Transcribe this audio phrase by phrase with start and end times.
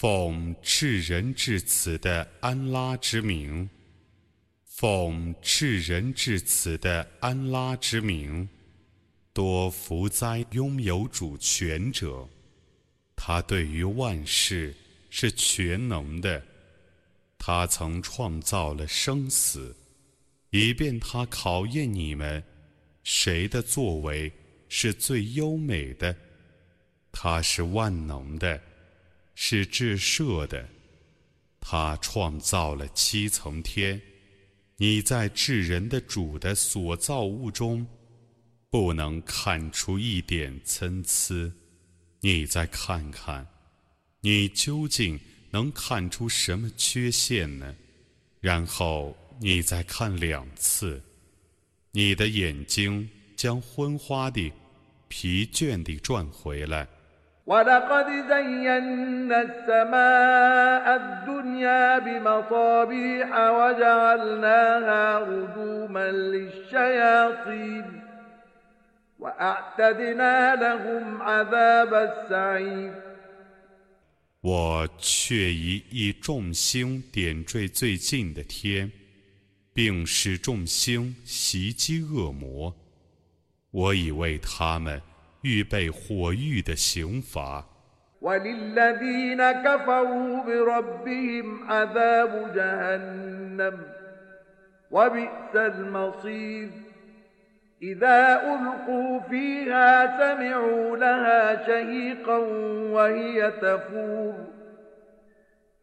[0.00, 3.68] 奉至仁至慈的安拉之名，
[4.64, 8.48] 奉至仁至慈的安拉之名，
[9.32, 12.28] 多福哉拥有主权者！
[13.16, 14.72] 他对于万事
[15.10, 16.40] 是全能的，
[17.36, 19.74] 他曾创造了生死，
[20.50, 22.40] 以便他考验你们，
[23.02, 24.32] 谁的作为
[24.68, 26.14] 是最优美的？
[27.10, 28.62] 他是万能的。
[29.40, 30.68] 是至赦的，
[31.60, 34.02] 他创造了七层天。
[34.78, 37.86] 你在至人的主的所造物中，
[38.68, 41.52] 不能看出一点参差。
[42.18, 43.46] 你再看看，
[44.20, 45.16] 你究竟
[45.52, 47.76] 能看出什么缺陷呢？
[48.40, 51.00] 然后你再看两次，
[51.92, 54.52] 你的眼睛将昏花的、
[55.06, 56.88] 疲倦地转回来。
[57.47, 68.01] ولقد زينا السماء الدنيا بمصابيح وجعلناها رجوما للشياطين
[69.19, 72.93] وأعتدنا لهم عذاب السعير
[74.41, 78.91] 我却以以众星点缀最近的天，
[79.73, 82.75] 并使众星袭击恶魔。
[83.71, 85.01] 我已为他们
[85.41, 87.65] 预备火狱的刑罚。
[88.23, 93.79] وللذين كفروا بربهم عذاب جهنم
[94.91, 96.69] وبئس المصير
[97.81, 102.37] إذا ألقوا فيها سمعوا لها شهيقا
[102.91, 104.33] وهي تفور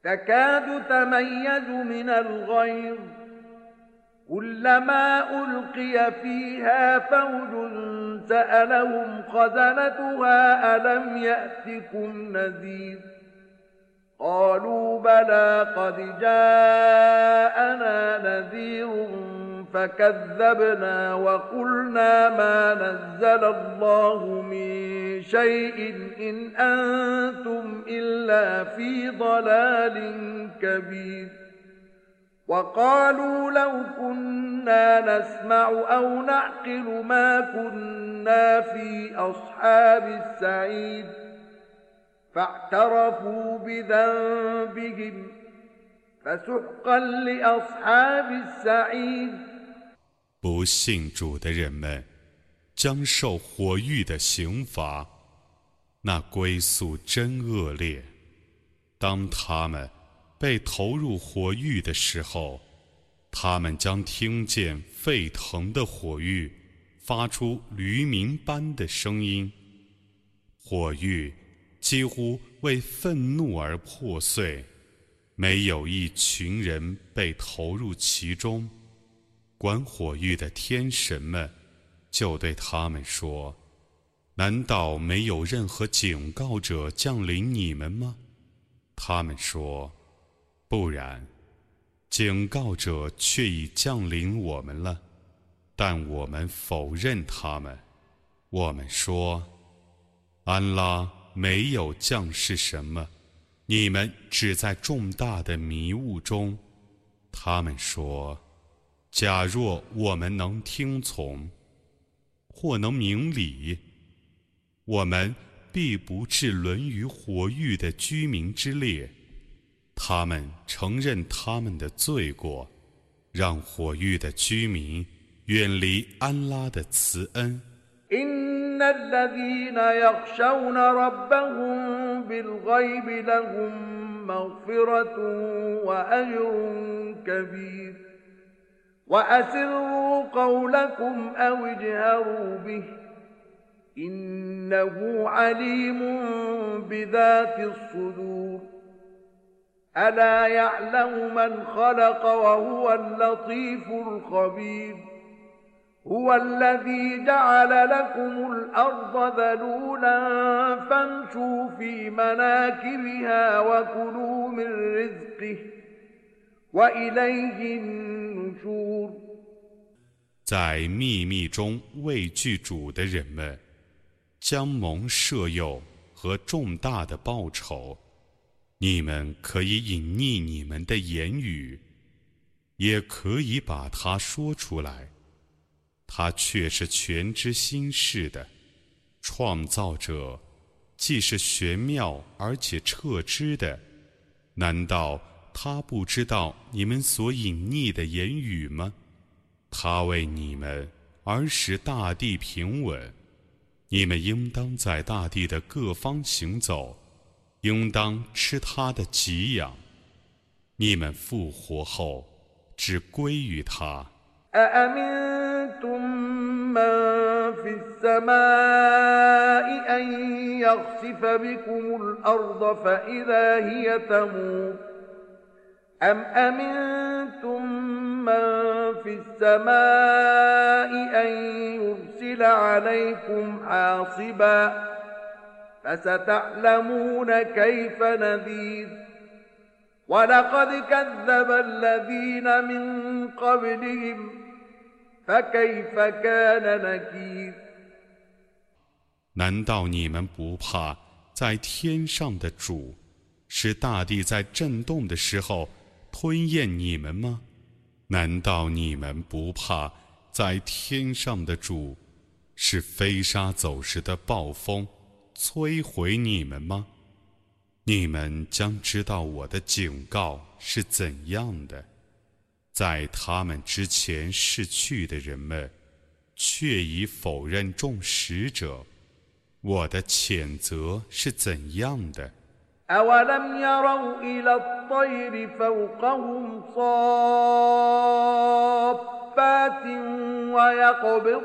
[0.04, 2.98] تكاد تميز من الغيظ
[4.30, 7.69] كلما ألقي فيها فوج
[8.30, 13.00] سألهم خزنتها ألم يأتكم نذير؟
[14.19, 19.08] قالوا بلى قد جاءنا نذير
[19.74, 29.97] فكذبنا وقلنا ما نزل الله من شيء إن أنتم إلا في ضلال
[30.62, 31.44] كبير.
[32.48, 41.06] وقالوا لو كنا نسمع أو نعقل ما كنا في أصحاب السعيد
[42.34, 45.26] فاعترفوا بذنبهم
[46.25, 49.32] فسحقا لأصحاب السعيد
[50.41, 52.03] 不信主的人们
[52.75, 55.06] 将受火狱的刑罚，
[56.00, 58.03] 那归宿真恶劣。
[58.98, 59.88] 当他们
[60.38, 62.62] 被投入火狱的时候，
[63.31, 66.51] 他们将听见沸腾的火狱
[67.00, 69.51] 发出驴鸣般的声音。
[70.57, 71.34] 火狱
[71.79, 74.66] 几乎为愤怒而破碎，
[75.35, 78.69] 没有一群人被投入其中。
[79.57, 81.50] 管火狱的天神们
[82.12, 83.56] 就对他们说
[84.35, 88.17] ：“难道没有任何警告者降临你们吗？”
[88.97, 89.94] 他们说。
[90.68, 91.26] 不然，
[92.09, 95.00] 警告者却已降临我们了，
[95.76, 97.78] 但我们否认他们。
[98.50, 99.44] 我们说，
[100.46, 103.08] 安拉没有降是什么，
[103.66, 106.58] 你们只在重大的迷雾中。
[107.32, 108.40] 他们说，
[109.11, 111.50] 假若我们能听从，
[112.47, 113.78] 或能明理，
[114.85, 115.35] 我们
[115.72, 119.09] 必不至沦于火狱的居民之列。
[119.96, 122.68] 他们承认他们的罪过，
[123.32, 125.06] 让火狱的居民
[125.46, 127.59] 远离安拉的慈恩。
[149.97, 154.97] ألا يعلم من خلق وهو اللطيف الخبير
[156.07, 160.18] هو الذي جعل لكم الأرض ذلولا
[160.89, 165.59] فامشوا في مناكبها وكلوا من رزقه
[166.72, 169.10] وإليه النشور
[170.45, 173.57] 在秘密中畏惧主的人们，
[174.41, 175.80] 将蒙赦宥
[176.12, 177.97] 和重大的报酬。
[178.77, 181.79] 你们可以隐匿你们的言语，
[182.77, 185.09] 也可以把它说出来。
[186.07, 188.47] 他却是全知心事的
[189.22, 190.39] 创造者，
[190.97, 193.79] 既是玄妙而且彻知的。
[194.53, 195.22] 难道
[195.53, 198.93] 他不知道你们所隐匿的言语吗？
[199.72, 200.89] 他为你们
[201.23, 203.13] 而使大地平稳，
[203.89, 206.97] 你们应当在大地的各方行走，
[207.65, 209.72] 应当吃他的给养。
[210.77, 212.24] 你们复活后，
[212.77, 214.07] 只归于他。
[214.53, 216.01] أأمنتم
[216.74, 219.66] من في السماء
[219.97, 220.03] أن
[220.59, 224.74] يخسف بكم الأرض فإذا هي تمور
[226.03, 227.62] أم أمنتم
[228.27, 228.41] من
[229.03, 230.91] في السماء
[231.22, 231.30] أن
[231.78, 234.91] يرسل عليكم حاصبا
[235.84, 238.89] فستعلمون كيف نذير
[240.09, 242.83] ولقد كذب الذين من
[243.28, 244.41] قبلهم
[249.34, 250.97] 难道你们不怕
[251.33, 252.97] 在天上的主
[253.47, 255.68] 是大地在震动的时候
[256.11, 257.42] 吞咽你们吗？
[258.09, 259.92] 难道你们不怕
[260.33, 261.97] 在天上的主
[262.57, 264.88] 是飞沙走石的暴风
[265.37, 266.87] 摧毁你们吗？
[267.85, 271.85] 你们将知道我的警告是怎样的。
[272.73, 275.71] 在他们之前逝去的人们，
[276.37, 278.85] 却已否认众使者。
[279.61, 282.30] 我的谴责是怎样的？
[282.88, 287.75] أولم يروا إلى الطير فوقهم صافات
[290.54, 291.45] ويقبض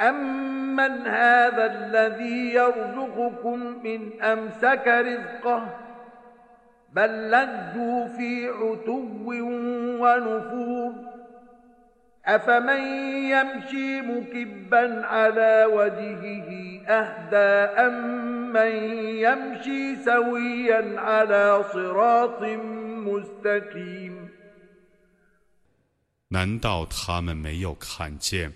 [0.00, 5.78] أمن هذا الذي يرزقكم إن أمسك رزقه
[6.92, 9.04] بل لجوا في عتو
[10.02, 10.92] ونفور
[12.26, 12.80] أفمن
[13.34, 16.48] يمشي مكبا على وجهه
[16.88, 18.72] أهدى أمن
[19.26, 22.42] يمشي سويا على صراط
[23.06, 24.28] مستقيم
[26.28, 28.54] 难道他们没有看见，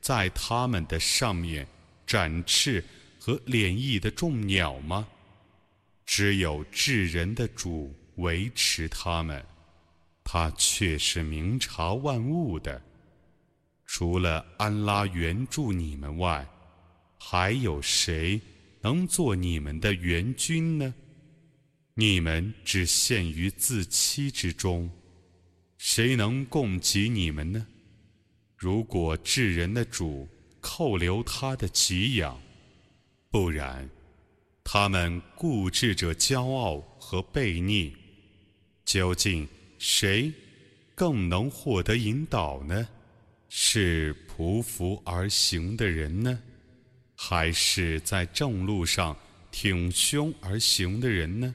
[0.00, 1.66] 在他们的上面
[2.06, 2.82] 展翅
[3.18, 5.06] 和敛翼的众鸟吗？
[6.06, 9.44] 只有智人的主维持他们，
[10.24, 12.82] 他却是明察万物的。
[13.86, 16.46] 除了安拉援助你们外，
[17.18, 18.40] 还有谁
[18.80, 20.94] 能做你们的援军呢？
[21.94, 24.90] 你们只陷于自欺之中，
[25.76, 27.66] 谁能供给你们呢？
[28.60, 30.28] 如果智人的主
[30.60, 32.38] 扣留他的给养，
[33.30, 33.88] 不然，
[34.62, 37.96] 他们固执着骄傲和悖逆，
[38.84, 39.48] 究竟
[39.78, 40.30] 谁
[40.94, 42.86] 更能获得引导呢？
[43.48, 46.38] 是匍匐而行的人呢，
[47.16, 49.16] 还是在正路上
[49.50, 51.54] 挺胸而行的人呢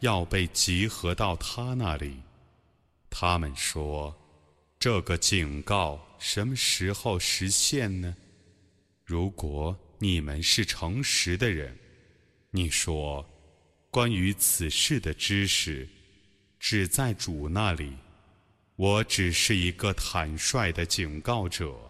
[0.00, 2.20] 要被集合到他那里。
[3.08, 4.14] 他们说，
[4.78, 8.14] 这个警告什么时候实现呢？
[9.04, 11.76] 如果你们是诚实的人，
[12.50, 13.28] 你说，
[13.90, 15.88] 关于此事的知识，
[16.58, 17.96] 只在主那里。
[18.76, 21.89] 我只是一个坦率的警告者。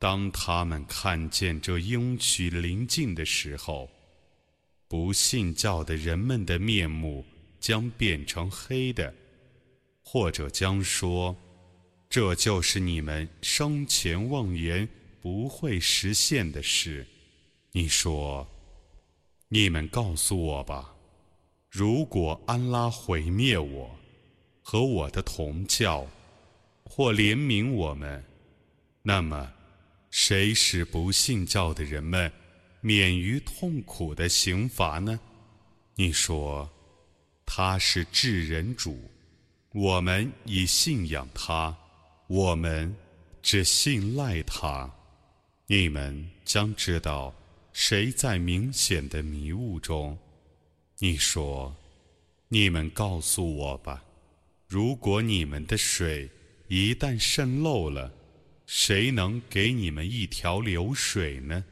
[0.00, 3.90] 当他们看见这应许临近的时候，
[4.86, 7.24] 不信教的人们的面目
[7.58, 9.12] 将变成黑的，
[10.04, 11.36] 或者将说
[12.08, 14.88] ：“这就是你们生前妄言
[15.20, 17.04] 不会实现的事。”
[17.72, 18.46] 你说
[19.50, 20.94] ：“你们告诉我吧，
[21.68, 23.98] 如果安拉毁灭我
[24.62, 26.06] 和我的同教，
[26.84, 28.24] 或怜悯我们，
[29.02, 29.54] 那么。”
[30.10, 32.32] 谁使不信教的人们
[32.80, 35.20] 免于痛苦的刑罚呢？
[35.96, 36.68] 你说
[37.44, 38.98] 他是至人主，
[39.72, 41.76] 我们已信仰他，
[42.26, 42.94] 我们
[43.42, 44.90] 只信赖他。
[45.66, 47.34] 你们将知道
[47.72, 50.16] 谁在明显的迷雾中。
[50.98, 51.74] 你说，
[52.48, 54.02] 你们告诉我吧，
[54.66, 56.30] 如果你们的水
[56.68, 58.14] 一旦渗漏了。
[58.68, 61.64] 谁能给你们一条流水呢？